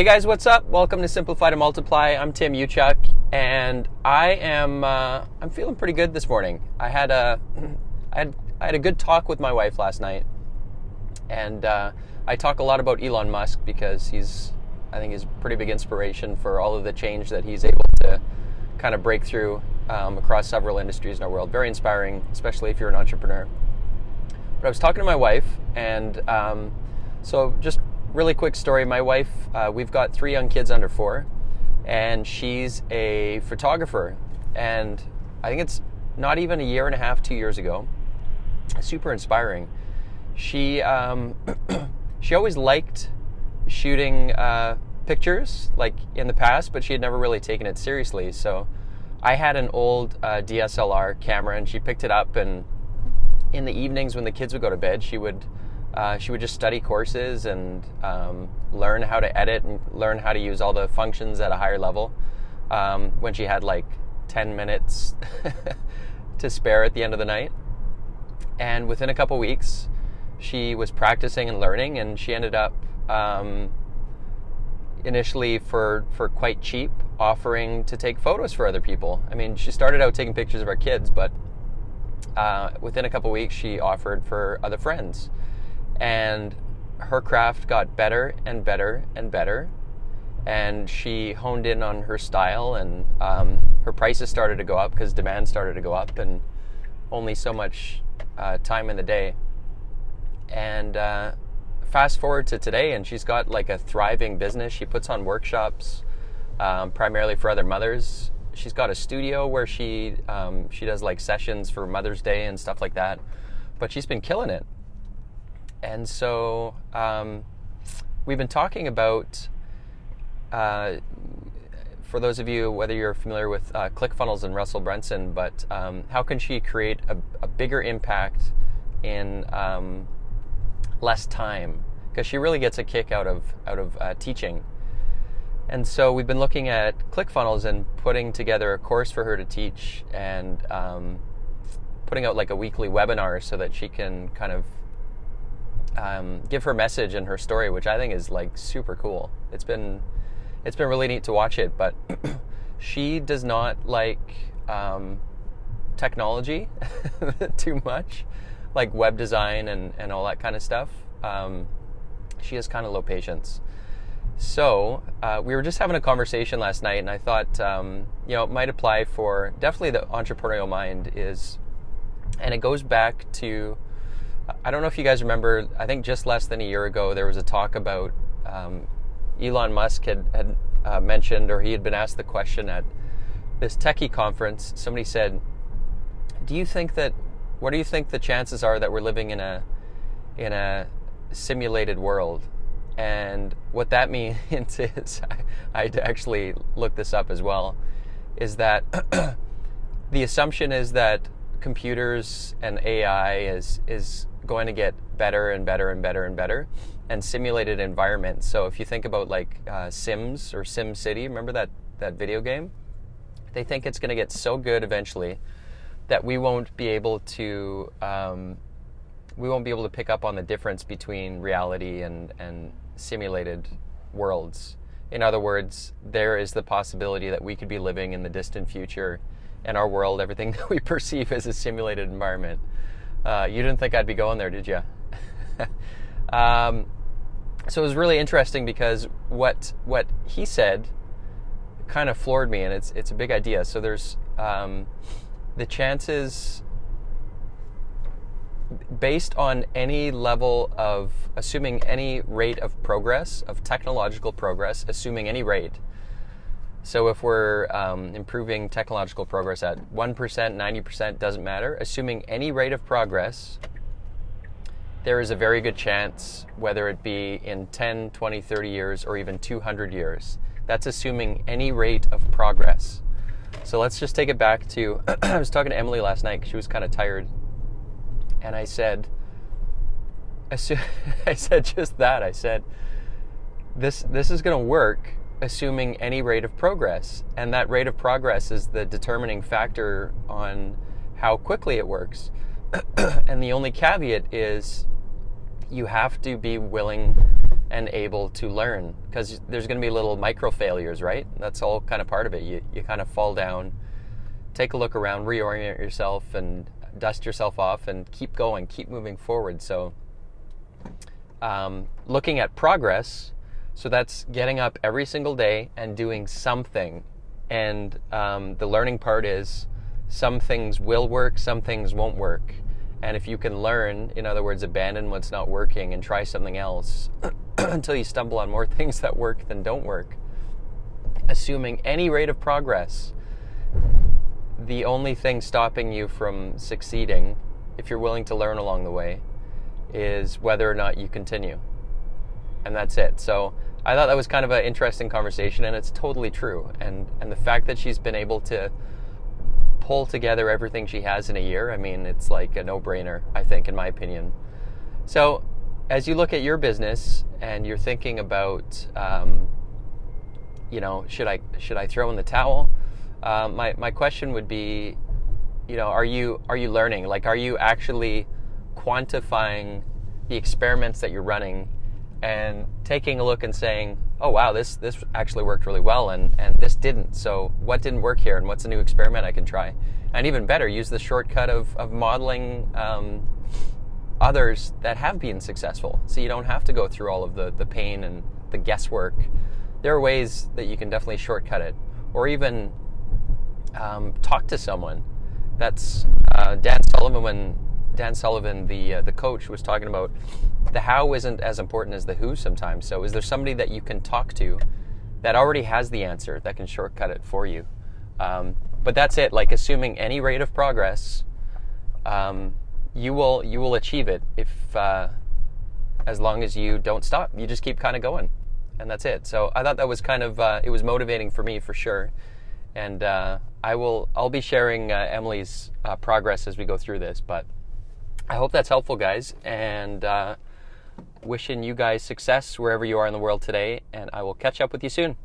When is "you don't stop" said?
416.56-417.30